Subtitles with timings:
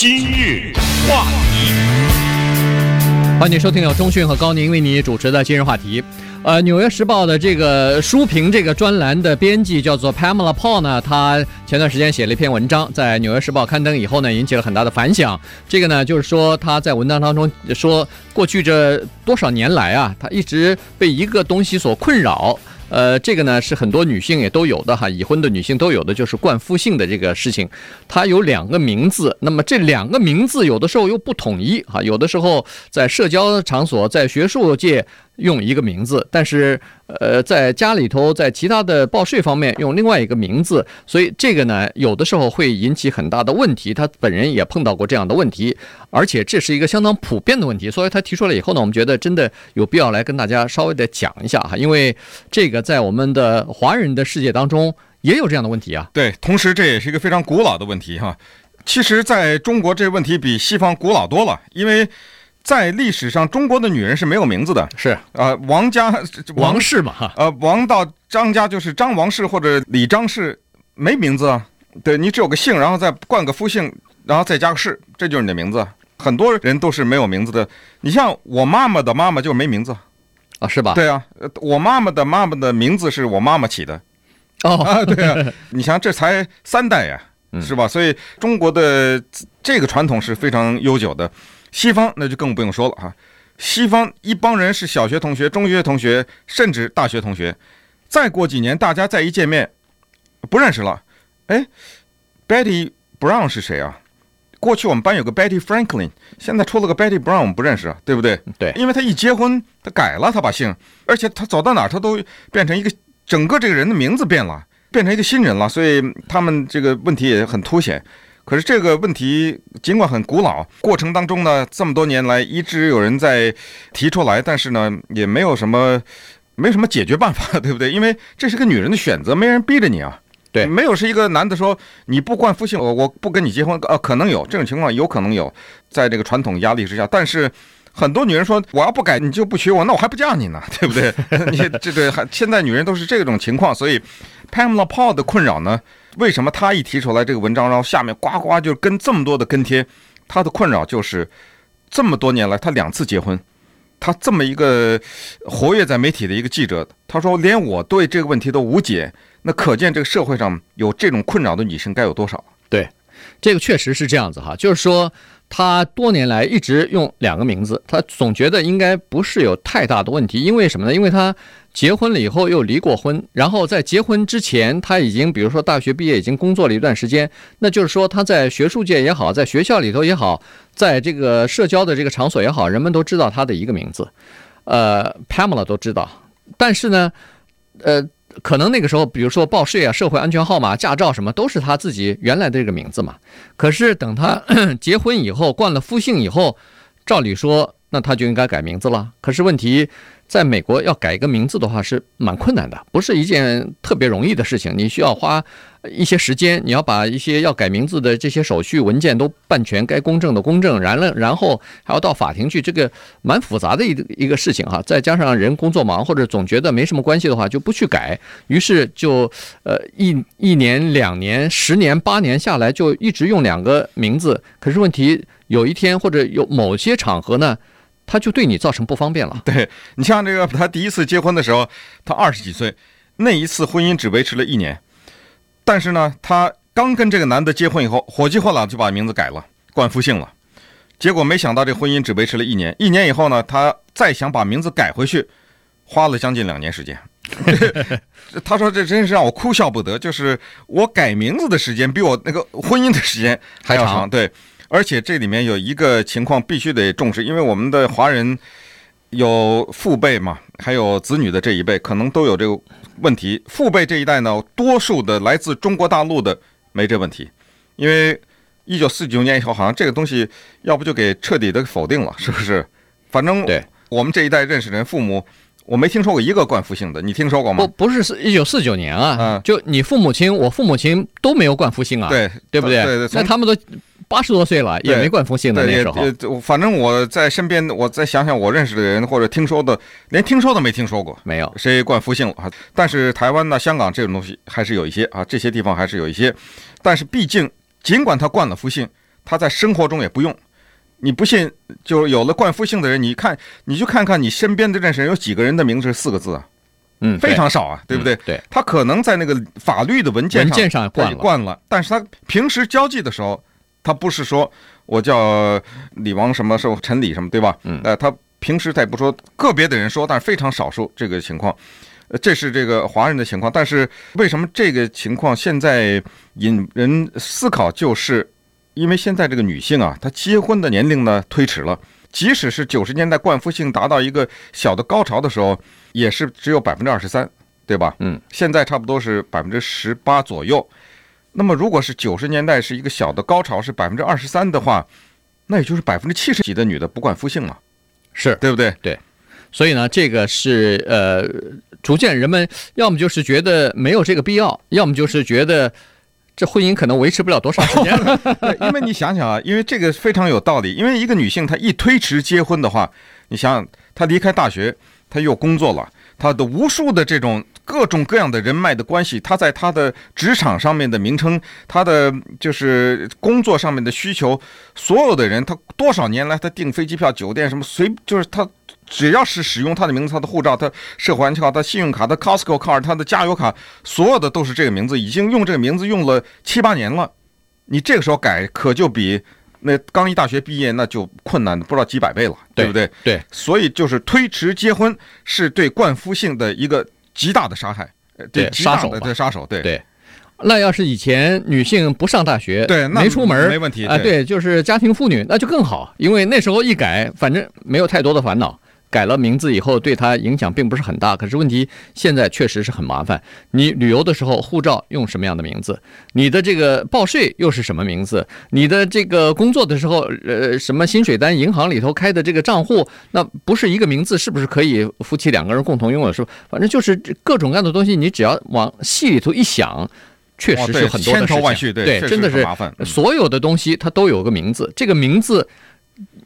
[0.00, 0.72] 今日
[1.06, 1.74] 话题，
[3.38, 6.02] 欢迎收听由钟讯和高宁为你主持的今日话题。
[6.42, 15.38] 呃，《纽约时报》的这个书评这个专栏的编辑叫做 Pamela Paul 呢，他前段时间写了一篇文章，在《纽约时报》刊登以后呢，引起了很大的反响。
[15.68, 18.96] 这个呢，就是说他在文章当中说，过去这
[19.26, 22.58] 多少年来啊，他一直被一个东西所困扰。
[22.90, 27.66] 呃，这个呢是很多女性也都有的哈，已婚的女性都有的，就是冠夫姓的这个事情。
[28.06, 35.06] 它有两个名字，那么这两个名字有的时候又不统一哈，有的时候在社交场所，在学术界。
[35.40, 43.92] 用一个名字，但是呃，在家里头，在其他的报税方面用另外一个名字，所以这个呢，有的时候会引起很大的问题。
[43.92, 45.76] 他本人也碰到过这样的问题，
[46.10, 47.90] 而且这是一个相当普遍的问题。
[47.90, 52.16] 所以他提出来以后呢，我们觉得真的有必要来跟大家稍微的讲一下哈，因为
[52.50, 56.08] 这个在我们的华人的世界当中也有这样的问题啊。
[56.12, 58.36] 对，同时这也是一个非常古老的问题哈。
[58.84, 62.08] 其实在中国，这问题比西方古老多了，因为。
[62.70, 66.08] 在历史上，中国的女人是没有名字的，是啊、呃，王家
[66.54, 70.56] 王，王氏嘛，哈，呃，王到张家就是张王氏或者李张氏，
[70.94, 71.66] 没名字啊，
[72.04, 73.92] 对，你只有个姓，然后再冠个夫姓，
[74.24, 75.84] 然后再加个氏，这就是你的名字。
[76.16, 77.68] 很多人都是没有名字的。
[78.02, 79.90] 你像我妈妈的妈妈就没名字，
[80.60, 80.94] 啊，是吧？
[80.94, 81.20] 对啊，
[81.60, 84.00] 我妈妈的妈妈的名字是我妈妈起的，
[84.62, 87.20] 哦，啊，对啊， 你想这才三代呀，
[87.60, 87.88] 是吧？
[87.88, 89.20] 所以中国的
[89.60, 91.28] 这个传统是非常悠久的。
[91.72, 93.14] 西方那就更不用说了哈，
[93.58, 97.54] 西方一帮人是小学同学、中学同学，甚至大学同学，
[98.08, 99.70] 再过几年大家再一见面，
[100.48, 101.02] 不认识了。
[101.46, 101.66] 哎
[102.48, 103.98] ，Betty Brown 是谁啊？
[104.58, 108.38] 过去我们班有个 Betty Franklin，现在出了个 Betty Brown，我们不认识啊，对不对？
[108.58, 110.74] 对，因为他一结婚，他改了，他把姓，
[111.06, 112.90] 而且他走到哪儿他都变成一个
[113.24, 118.04] 整个这个人的名字变了，变成一个新人了，所以他们这个问题也很凸显。
[118.50, 123.54] 可是这个问题尽管很古老，过程当中呢，这么多年来一直有人在
[123.92, 126.02] 提出来，但是呢，也没有什么，
[126.56, 127.92] 没什么解决办法，对不对？
[127.92, 130.18] 因为这是个女人的选择，没人逼着你啊。
[130.50, 135.54] 对，没有是一个男的说你不冠夫姓，我我不跟你结婚，呃，可能有这种情况，有可能有，
[135.88, 137.06] 在这个传统压力之下。
[137.06, 137.48] 但是
[137.92, 141.14] 很多女人说我要不改，你就不娶我，那我还不嫁你呢，对不对？
[141.52, 144.00] 你这个还现在女人都是这种情况，所以
[144.50, 145.80] Pamela Paul 的困扰呢？
[146.16, 149.86] 为什么他一提出来这个文章，然后下面呱呱就跟这么多的跟帖？
[150.28, 151.28] 他的困扰就是
[151.88, 153.38] 这么多年来，他两次结婚，
[153.98, 155.00] 他这么一个
[155.44, 159.12] 活跃在媒体的一个记者，他说连我对这个问题都无解，
[159.42, 162.44] 那可见这个社会上有这种困扰的女性该有多少？
[162.68, 162.88] 对，
[163.40, 165.12] 这个确实是这样子哈，就是说。
[165.52, 170.94] 他多年来一直用两个名字，他总觉得应该不是有太大的问题，因为什么呢？
[170.94, 171.34] 因为他
[171.72, 180.42] 结婚了以后又离过婚，然后在结婚之前他已经，比如说大学毕业已经工作了一段时间，那就是说他在学术界也好，在学校里头也好，
[180.74, 184.08] 在这个社交的这个场所也好，人们都知道他的一个名字，
[184.64, 186.10] 呃，Pamela 都知道，
[186.56, 187.12] 但是呢，
[187.82, 188.08] 呃。
[188.42, 193.16] 可能那个时候，比如说报税啊、社会安全号码、驾照什么，都是他自己原来的这个名字嘛。
[193.56, 194.40] 可是等他
[194.80, 196.56] 结婚以后，冠了夫姓以后，
[197.04, 199.10] 照理说，那他就应该改名字了。
[199.20, 199.88] 可是问题。
[200.30, 204.72] 在美国要改一个名字的话是蛮困难的，不是一件特别容易的事情。
[204.76, 205.44] 你需要花
[205.90, 212.88] 一些时间，你要把一些要改名字的这些手续文件都办全，该公证的公证，然了，然后还要到法庭去，这个
[213.22, 214.80] 蛮复杂的一一个事情哈。
[214.86, 219.28] 再加上人工作忙或者总觉得没什么关系的话，就不去改，于是就
[219.64, 224.40] 呃一一年、两年、十年、八年下来，就一直用两个名字。
[224.60, 227.58] 可是问题有一天或者有某些场合呢，
[228.10, 229.40] 他就对你造成不方便了。
[229.44, 231.70] 对，你像这个，他第一次结婚的时候，
[232.04, 232.74] 他二十几岁，
[233.18, 234.82] 那一次婚姻只维持了一年，
[235.64, 240.32] 但是呢，他刚跟这个男的结婚以后，火急火燎就把名字改了，冠夫姓了。
[240.98, 245.28] 结果没想到这婚姻只维持了一年，一年以后呢，他再想把名字改回去，
[245.84, 246.98] 花了将近两年时间。
[248.44, 254.28] 他说：“这真是让我哭笑不得，就是我改名字的时间比我那个婚姻的时间还要长。”对。
[254.72, 258.38] 而且这里面有一个情况必须得重视，因为我们的华人
[259.10, 262.56] 有父辈嘛，还有子女的这一辈，可能都有这个
[263.00, 263.42] 问题。
[263.46, 266.38] 父辈这一代呢，多数的来自中国大陆的
[266.70, 267.28] 没这问题，
[267.74, 268.18] 因为
[268.64, 270.28] 一九四九年以后，好像这个东西
[270.62, 272.64] 要不就给彻底的否定了，是不是？
[273.10, 275.26] 反正对我们这一代认识人，父母
[275.66, 277.66] 我没听说过一个冠夫姓的，你听说过吗？
[277.76, 282.84] 不，不是一九四九年啊，嗯，就你父母亲，我父母亲都没有冠夫姓啊，对，对不对？
[282.84, 283.60] 对对，那他们都。
[284.10, 289.78] 八十多岁了也没冠夫姓的那时候，反正我在身边，我再想想我认识的人或者听说的，
[290.08, 292.50] 连听说都没听说过，没有谁冠夫姓了啊。
[292.74, 296.34] 但是台湾呢、香港这种东西还是有一些啊，这些地方还是有一些。
[296.82, 297.48] 但是毕竟，
[297.84, 298.88] 尽管他冠了夫姓，
[299.24, 300.36] 他在生活中也不用。
[300.98, 301.48] 你不信，
[301.84, 306.44] 就有了冠夫姓的人，你看，你就看看你身边的认识人有几个人的名字是四个字啊？
[307.00, 308.16] 嗯，非常少啊，对不对？
[308.26, 313.42] 对，他可能在那个法律的文件上文件上惯了，惯了，但是他平时交际的时候，
[313.82, 314.50] 他不是说
[314.86, 315.60] 我叫
[315.96, 317.56] 李王什么，是陈李什么，对吧？
[317.64, 321.54] 嗯，呃，他平时他也不说，个别的人说，但是非常少数这个情况，
[322.08, 323.50] 呃，这是这个华人的情况。
[323.52, 326.02] 但是为什么这个情况现在
[326.34, 328.28] 引人思考，就是
[328.74, 331.78] 因为现在这个女性啊，她结婚的年龄呢推迟了。
[332.12, 335.56] 即使是九十年代冠夫性达到一个小的高潮的时候，
[335.92, 337.28] 也是只有百分之二十三，
[337.66, 337.94] 对吧？
[338.00, 340.68] 嗯，现在差不多是百分之十八左右。
[341.32, 344.86] 那么，如果是九十年代是一个小的高潮是百分之二十三的话，
[345.46, 347.58] 那也就是百分之七十几的女的不管夫姓了，
[348.12, 348.74] 是对不对？
[348.82, 348.98] 对。
[349.52, 351.24] 所以呢，这个是呃，
[351.82, 355.72] 逐渐人们要么就是觉得没有这个必要，要么就是觉得。
[356.36, 357.94] 这婚姻可能维持不了多长时间，
[358.40, 360.72] 对，因为你想想啊，因为这个非常有道理。
[360.72, 362.90] 因为一个女性她一推迟结婚的话，
[363.28, 364.74] 你想想，她离开大学，
[365.10, 365.86] 她又工作了，
[366.16, 374.40] 她的无数的这种各种各样的人脉的关系，他在他的职场上面的名称，他的就是工作上面的需求，
[374.74, 378.48] 所有的人，他多少年来他订飞机票、酒店什么随，就是他。
[378.86, 380.68] 只要是使用他的名字，他的护照、他
[380.98, 383.54] 社会安全卡、他信用卡、他 Costco card、他的加油卡，
[383.84, 387.08] 所有的都是这个名字，已经用这个名字用了七八年了。
[387.66, 389.22] 你这个时候改，可就比
[389.60, 392.90] 那刚一大学毕业那就困难的不知道几百倍了，对不对？
[393.04, 396.84] 对，所以就是推迟结婚是对冠夫姓的一个
[397.14, 397.88] 极大的杀害，
[398.32, 399.80] 对，杀手对杀手，对对。
[400.42, 408.58] 那要是以前女性不上大学，对，没出门，没问题啊，对，就是家庭妇女，那就更好，因为那时候一改，反正没有太多的烦恼。
[408.90, 411.16] 改了名字以后，对他影响并不是很大。
[411.16, 413.22] 可是问题现在确实是很麻烦。
[413.52, 415.80] 你旅游的时候，护照用什么样的名字？
[416.14, 418.26] 你的这个报税又是什么名字？
[418.50, 426.12] 你的这个工作的时候，呃，什么薪水单、银行里头开的这个账户，那不是一个名字，是不是可以夫妻两个人共同拥有？
[426.12, 426.30] 是吧？
[426.48, 429.88] 反正就是各种各样的东西，你只要往细里头一想，
[430.36, 431.26] 确实是很多的事情。
[431.26, 432.74] 千头万绪，对，真的是麻烦。
[432.84, 435.46] 所有的东西它都有个名字，这个名字。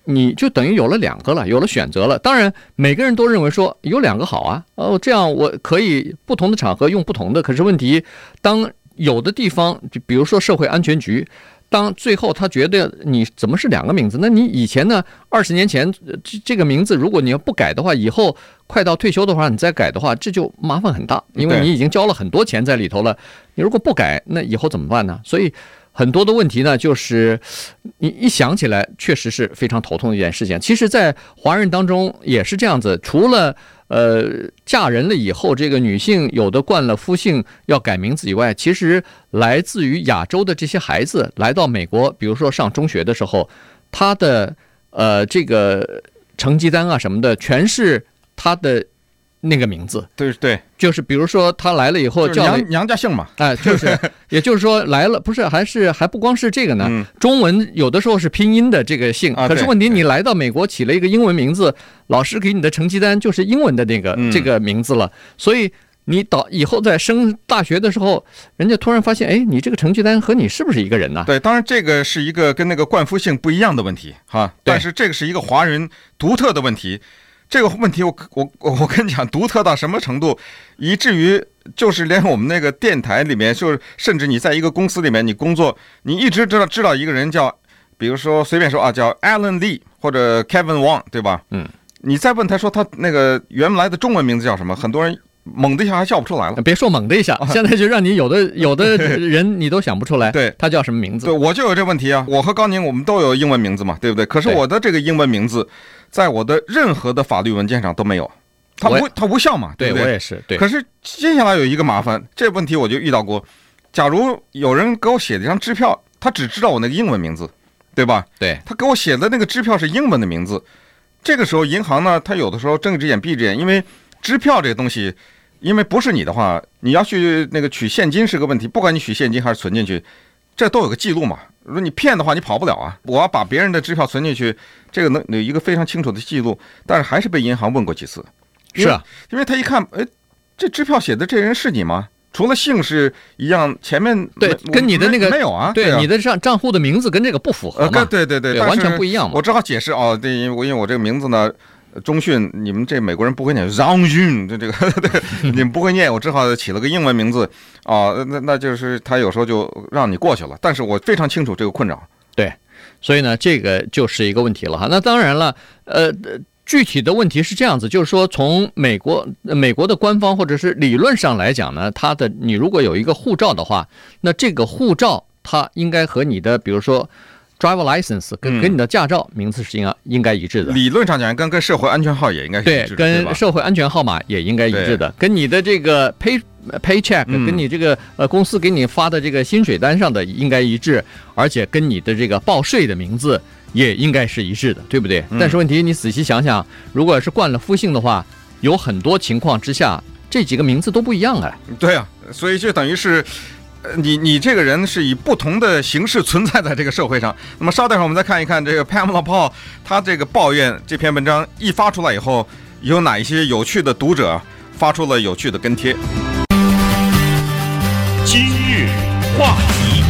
[0.04, 2.18] 你就等于有了两个了，有了选择了。
[2.18, 7.40] 当然，每个人都认为说有两个好啊，哦，这样我可以不同的场合用不同的。
[7.40, 8.04] 可是问题，
[8.42, 11.26] 当有的地方，就比如说社会安全局，
[11.70, 14.18] 当最后他觉得你怎么是两个名字？
[14.20, 15.02] 那你以前呢？
[15.30, 15.90] 二十年前
[16.22, 18.36] 这这个名字，如果你要不改的话，以后
[18.66, 23.16] 快到退休的话，你再改的话，这就麻烦很大，因为你已经交了很多钱在里头了。
[23.54, 25.18] 你如果不改，那以后怎么办呢？
[25.24, 25.50] 所以。
[25.96, 27.38] 很多的问题呢，就是
[27.98, 30.58] 你一想起来，确实是非常头痛的一件事情。
[30.58, 33.54] 其实，在华人当中也是这样子，除了
[33.86, 34.24] 呃
[34.66, 39.00] 嫁人了以后，这个女性有的冠了夫姓要改名字以外，其实
[39.30, 43.48] 来自于亚洲的这些孩子来到美国，比如说上中学的时候，
[43.92, 44.56] 他的
[44.90, 46.02] 呃这个
[46.36, 48.04] 成绩单啊什么的，全是
[48.34, 48.84] 他的。
[49.46, 53.86] 那个名字，对对，就是比如说他来了以后叫娘娘家姓嘛， 哎，就是，
[54.30, 57.06] 也就是说来了，不是，还是还不光是这个呢。
[57.20, 61.74] 中文有的时候是拼音的这个姓，可是问题你来到美国起了一个英文名字，
[62.06, 65.70] 老师给你的成绩单就是英文的那个这个名字了，所以
[66.06, 68.24] 你到以后在升大学的时候，
[68.56, 71.22] 人家突然发现，哎，你这个成绩单和你是不是一个人呢？
[71.26, 77.00] 对，当然这个是一个跟那个冠夫姓不一样的问题哈，但是这个是一个华人独特的问题。
[77.54, 80.36] 这个问题我我我我跟你讲，独特到什么程度，
[80.76, 81.40] 以至于
[81.76, 87.56] 就是连我们那个电台里面，就是甚至你在一个公司里面你工作，你一直知道知道一个人叫，
[87.96, 91.42] 比如说随便说啊，叫 Alan Lee 或者 Kevin Wang，对吧？
[91.52, 91.64] 嗯，
[92.00, 96.60] 你再问他说他那个原来的中文名字叫什么，很多人猛的一下还笑不出来了。
[96.60, 101.26] 别说猛的一下， 现在就让你有的 有的人你都想不出来，对，他叫什么名字？
[101.26, 102.26] 对，我就有这问题啊。
[102.28, 104.26] 我和高宁我们都有英文名字嘛，对不对？
[104.26, 105.68] 可是我的这个英文名字。
[106.14, 108.30] 在我的任何的法律文件上都没有，
[108.76, 109.74] 它无它无效嘛？
[109.76, 110.04] 对不对？
[110.04, 110.40] 我也是。
[110.46, 110.56] 对。
[110.56, 113.44] 可是接下来有一个麻烦，这问题我就遇到过。
[113.92, 117.50] 假如有人给我写了一张支票，他只知道我那个英文名字，
[117.96, 118.24] 对吧？
[118.38, 118.56] 对。
[118.64, 120.62] 他给我写的那个支票是英文的名字，
[121.20, 123.82] 这个时候银行呢，他有的时候睁一只眼闭一只眼，因为
[124.22, 125.12] 支票这个东西，
[125.58, 130.00] 因为不是你的话，你要去那个取现金是个问题，不管你取现金还是存进去，
[130.56, 131.38] 这都有个记录嘛。
[131.64, 132.98] 如果你骗的话，你跑不了啊！
[133.04, 134.54] 我要把别人的支票存进去，
[134.92, 138.22] 这个能有一个非常清楚的记录，但是还是被银行问过几次。
[138.74, 140.06] 是啊，因为他一看，哎，
[140.58, 142.08] 这支票写的这人是你吗？
[142.34, 145.72] 除了姓氏一样，前面对跟你的那个没有啊？
[145.74, 148.04] 对，你的账账户的名字跟这个不符合嘛？
[148.04, 149.32] 对对对，完全不一样嘛。
[149.36, 151.50] 我只好解释哦，对，因为我因为我这个名字呢。
[152.02, 157.48] 中训，你们这美国人不会念 Zonjun，，这这个对， 你们不会念，我只好起了个英文名字
[157.84, 160.58] 啊，那那就是他有时候就让你过去了。
[160.60, 162.02] 但是我非常清楚这个困扰。
[162.34, 162.52] 对，
[163.00, 164.88] 所以呢，这个就是一个问题了哈。
[164.90, 166.12] 那当然了，呃，
[166.66, 173.86] 具体的问题是这样子，就是说从美国美国的官方或者是理论上来讲呢，它的你如果有一个护照的话，
[174.22, 177.08] 那这个护照它应该和你的比如说。
[177.64, 180.70] Driver license 跟跟你的驾照名字是应该应该一致的。
[180.70, 182.96] 理论上讲，跟跟社会安全号也应该是一致的。
[182.96, 185.10] 对，跟社会安全号码也应该一致的。
[185.18, 186.38] 跟你的这个 pay
[186.82, 191.02] paycheck，跟你这个呃公司给你发的这个薪水单上的应该一致，
[191.34, 193.40] 而且跟你的这个报税的名字
[193.72, 195.24] 也应该是一致的，对不对？
[195.40, 198.22] 但是问题你仔细想想，如果是冠了夫姓的话，
[198.60, 201.50] 有很多情况之下这几个名字都不一样啊。
[201.78, 203.24] 对啊，所以就等于是。
[203.96, 207.34] 你你这个人是以不同的形式存在在这个社会上。
[207.58, 209.52] 那么稍待会儿，我们再看一看这个 Pamela Paul，
[209.84, 212.48] 他这个抱怨这篇文章一发出来以后，
[212.80, 214.40] 有哪一些有趣的读者
[214.76, 215.94] 发出了有趣的跟帖。
[218.24, 218.88] 今日
[219.38, 220.02] 话题，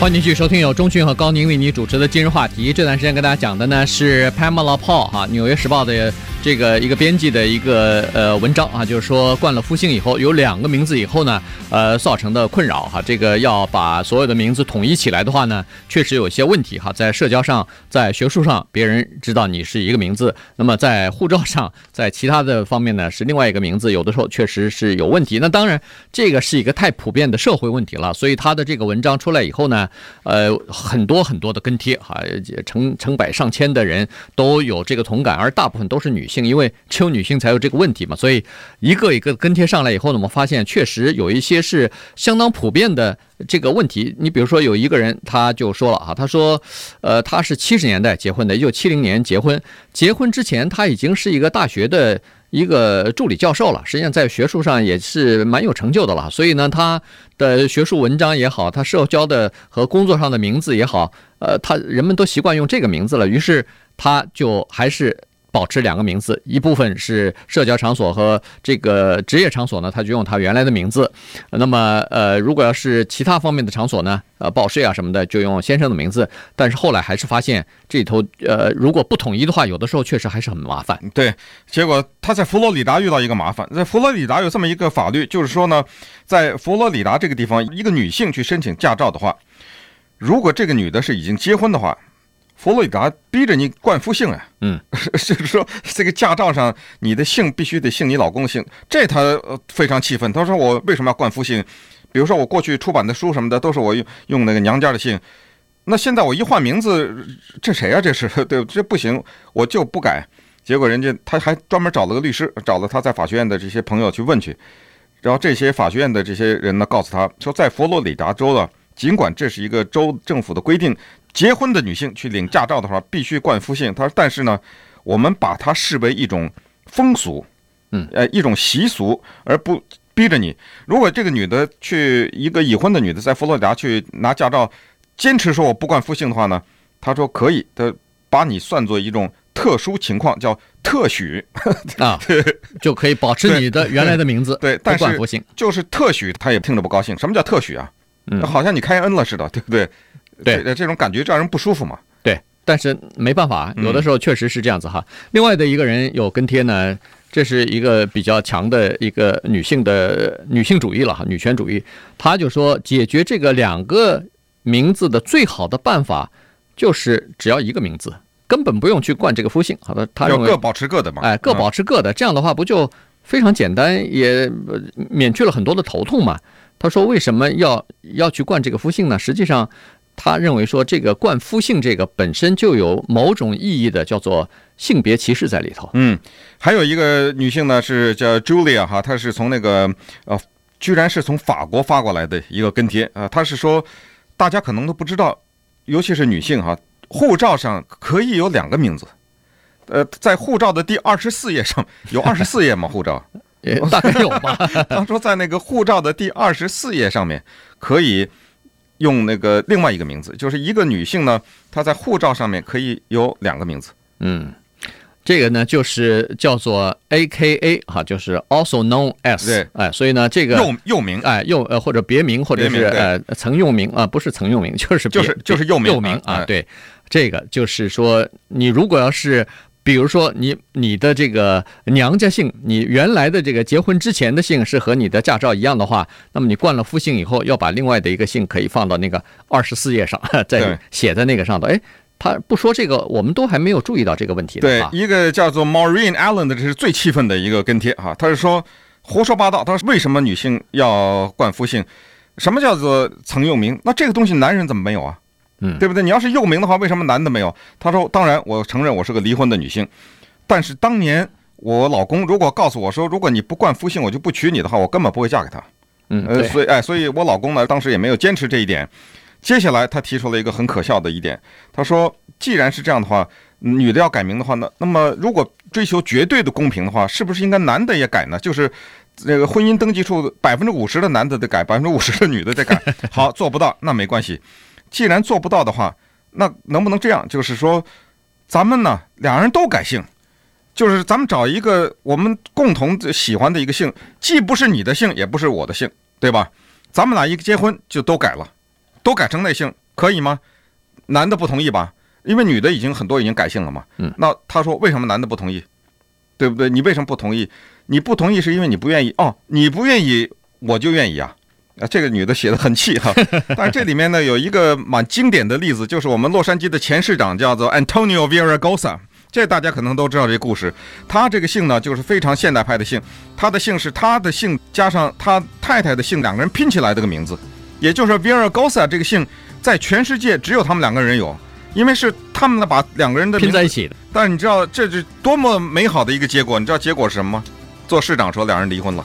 [0.00, 2.72] 欢迎继续收听由钟迅和高宁为你主持的今日话题。
[2.72, 6.12] 这段时间跟大家讲的呢是 Pamela Paul 哈，《纽约时报》的。
[6.42, 25.38] 这个一个编辑的一个呃文章啊，就是说冠了夫姓以后有两个名字以后呢，呃造成的困扰哈，这个要把所有的名字统一起来的话呢，确实有些问题哈，在社交上，在学术上，别人知道你是一个名字，那么在护照上，在其他的方面呢是另外一个名字，有的时候确实是有问题。
[25.40, 25.78] 那当然，
[26.10, 29.86] 这个是一个太普遍的社会问题了，所以他的这个文章出来以后呢，
[30.22, 32.18] 呃很多很多的跟帖哈，
[32.64, 36.46] 成成百上千的人都有这个同感，而大部分都是女性。
[36.46, 38.42] 因为只有女性才有这个问题嘛，所以
[38.80, 44.14] 一个一个跟帖上来以后呢，我们发现确实有一些是相当普遍的这个问题。
[44.18, 46.60] 你比如说有一个人他就说了哈，他说，
[47.02, 49.60] 呃，他是七十年代结婚的，一九七零年结婚，
[49.92, 52.20] 结婚之前他已经是一个大学的
[52.50, 56.28] 一个助理教授了，实际上在学术上也是蛮有成就的了。
[56.30, 57.00] 所以呢，他
[57.38, 63.64] 的学术文章也好，他社交的和工作上的名字也好，呃，他人们都习惯用这个名字了，于是
[63.96, 65.16] 他就还是。
[65.50, 71.10] 保持两个名字，一部分是社交场所和这个职业场所呢，他就用他原来的名字。
[71.50, 76.28] 那么，呃，如果要是其他方面的场所呢，呃，报税啊什么的，就用先生的名字。
[76.54, 80.98] 但是后来还是发现这里头，呃，如果不统一的话，有的时候确实还是很麻烦。
[81.12, 81.34] 对，
[81.66, 85.84] 结果他在佛罗里达遇到一个麻烦，在佛罗里达有这么一个法律，就是说呢，
[86.24, 89.36] 在佛罗里达这个地方，一个女性去申请驾照的话，
[90.18, 91.96] 如果这个女的是已经结婚的话。
[92.60, 94.78] 佛罗里达逼着你冠夫姓啊，嗯，
[95.16, 100.30] 就是说这个驾照上你的姓必须得姓你老公的姓，这他呃非常气愤。
[100.30, 101.64] 他说我为什么要冠夫姓？
[102.12, 105.18] 比如说我过去出版的书什么的都是我用用那个娘家的姓，
[105.84, 107.26] 那现在我一换名字，
[107.62, 107.98] 这谁啊？
[107.98, 109.24] 这是对，这不行，
[109.54, 110.22] 我就不改。
[110.62, 114.54] 结果人家他还专门找了个律师，找了他在法学院的这些朋友去问去，
[115.22, 120.94] 然后这些法学院的这些人呢告诉他说，在佛罗里达州啊，尽管这是一个州政府的规定。
[121.32, 123.92] 结婚的女性去领驾照的话，必须冠夫姓。
[123.94, 124.58] 他说：“但是呢，
[125.04, 126.50] 我们把它视为一种
[126.86, 127.44] 风俗，
[127.92, 129.82] 嗯，呃，一种习俗，而不
[130.14, 130.56] 逼着你。
[130.86, 134.70] 如果这个女的去一个已婚的女的在佛罗里达去拿驾照，
[135.16, 136.60] 坚持说我不冠夫姓的话呢，
[137.00, 137.92] 他说可以，他
[138.28, 141.44] 把你算作一种特殊情况，叫特许
[141.98, 142.18] 啊，
[142.82, 145.18] 就可以保持你的原来的名字，对，但是
[145.54, 147.16] 就是特许，他也听着不高兴。
[147.18, 147.90] 什么叫特许啊？
[148.32, 149.88] 嗯，好像你开恩了似的，对不对？”
[150.44, 151.98] 对，这种感觉让人不舒服嘛。
[152.22, 155.04] 对，但是没办法，有的时候确实是这样子哈。
[155.30, 156.98] 另外的一个人有跟贴呢，
[157.32, 161.82] 这是一个比较强的一个女性的女性主义了哈，女权主义。
[162.18, 164.22] 他就说，解决这个两个
[164.62, 166.30] 名字的最好的办法，
[166.76, 168.12] 就是只要一个名字，
[168.46, 169.76] 根本不用去冠这个夫姓。
[169.80, 171.22] 好的，他认为各保持各的嘛。
[171.22, 172.90] 哎，各保持各的，这样的话不就
[173.22, 174.50] 非常简单，也
[175.08, 176.38] 免去了很多的头痛嘛。
[176.78, 179.18] 他说，为什么要要去冠这个夫姓呢？
[179.18, 179.68] 实际上。
[180.22, 184.46] 他认为说，这个冠夫姓这个本身就有某种意义的，叫做
[184.76, 185.88] 性别歧视在里头。
[185.94, 186.18] 嗯，
[186.58, 189.90] 还有一个女性呢，是叫 Julia 哈，她是从那个
[190.26, 190.38] 呃，
[190.78, 193.26] 居然是从法国发过来的一个跟帖啊。
[193.28, 193.82] 她是说，
[194.36, 195.40] 大家可能都不知道，
[195.86, 196.76] 尤其是女性哈，
[197.08, 199.06] 护照上可以有两个名字。
[199.86, 202.86] 呃，在护照的第二十四页上有二十四页吗？
[202.92, 203.24] 护照
[203.90, 204.54] 大概有吧。
[204.90, 207.42] 他说，在那个护照的第二十四页上面
[207.78, 208.28] 可以。
[209.00, 211.40] 用那个另外一个名字，就是一个女性呢，
[211.70, 213.90] 她在护照上面可以有两个名字。
[214.20, 214.52] 嗯，
[215.24, 219.44] 这个呢就是叫做 AKA 哈，就是 also known as。
[219.46, 226.44] 对，哎，所以呢这个又又名，哎，又呃或者别名，或者是呃曾用名啊，不是曾用名，就是就是就是又名又名啊。
[226.44, 226.66] 对，
[227.08, 229.46] 这个就是说，你如果要是
[229.82, 241.66] 比如说你你的这个娘家姓，你原来的这个结婚之前的姓是和你的驾照一样的话，那么你冠了夫姓以后，要把另外的一个姓可以放到那个 二十四页上， 再写在那个上头。
[241.66, 241.80] 哎，
[242.18, 244.60] 他不说这个，我们都还没有注意到这个问题。
[244.60, 248.62] 对，一个叫做 Maureen Allen 的，这是最气愤的一个跟帖哈，他是说
[249.00, 249.64] 胡说八道。
[249.64, 251.82] 他说为什么女性要冠夫姓？
[252.36, 253.78] 什么叫做曾用名？
[253.84, 255.18] 那这个东西男人怎么没有啊？
[255.60, 256.02] 嗯，对不对？
[256.02, 257.54] 你要是幼名的话，为什么男的没有？
[257.78, 259.86] 他说：“当然，我承认我是个离婚的女性，
[260.46, 265.62] 但是当年我老公如果告诉我说，如果你不冠夫姓，我就不娶你的话，我根本不会嫁给他。
[266.08, 268.88] 嗯，呃，所以哎，所以我老公呢，当时也没有坚持这一点。
[269.42, 271.40] 接下来他提出了一个很可笑的一点，
[271.72, 273.26] 他说：既然是这样的话，
[273.58, 278.38] 女的要改名的话呢，那么如果追求绝对的公平的话，是不是应该男的也改呢？
[278.38, 278.70] 就是
[279.16, 282.82] 这个婚姻登记处百分之五十的男的得改，百分之五十的女的得改。
[283.10, 284.40] 好，做不到那没关系。”
[284.90, 285.94] 既然做不到的话，
[286.32, 287.26] 那能不能这样？
[287.28, 287.84] 就是说，
[288.46, 290.02] 咱们呢，两人都改姓，
[290.74, 296.50] 就是咱们找一个我们共同喜欢的一个姓，既不是你的姓，也不是我的姓，对吧？
[296.92, 298.52] 咱们俩一结婚就都改了，
[299.02, 300.38] 都改成那姓，可以吗？
[301.06, 301.92] 男的不同意吧？
[302.24, 303.84] 因为女的已经很多已经改姓了嘛。
[303.98, 304.12] 嗯。
[304.18, 305.62] 那他说为什么男的不同意？
[306.36, 306.68] 对不对？
[306.70, 307.48] 你为什么不同意？
[307.86, 310.28] 你不同意是因为你不愿意哦，你不愿意
[310.58, 311.36] 我就愿意啊。
[311.78, 313.12] 啊，这个女的写的很气哈，
[313.56, 318.98] 但是这里面呢有一个蛮经典的例子，就是我们洛杉矶的前市长叫做 Antonio Villaraigosa，
[319.30, 320.72] 这大家可能都知道这个故事。
[321.08, 323.00] 他这个姓呢就是非常现代派的姓，
[323.36, 327.38] 他的姓是他的姓加上他太太的姓，两个人拼起来这个名字，
[327.78, 329.26] 也就是说 Villaraigosa 这个姓
[329.62, 331.34] 在全世界只有他们两个人有，
[331.72, 333.96] 因为是他们呢把两个人的拼在一起的。
[334.12, 336.58] 但是你知道这是多么美好的一个结果？
[336.58, 337.44] 你知道结果是什么吗？
[337.88, 339.04] 做市长说两人离婚了。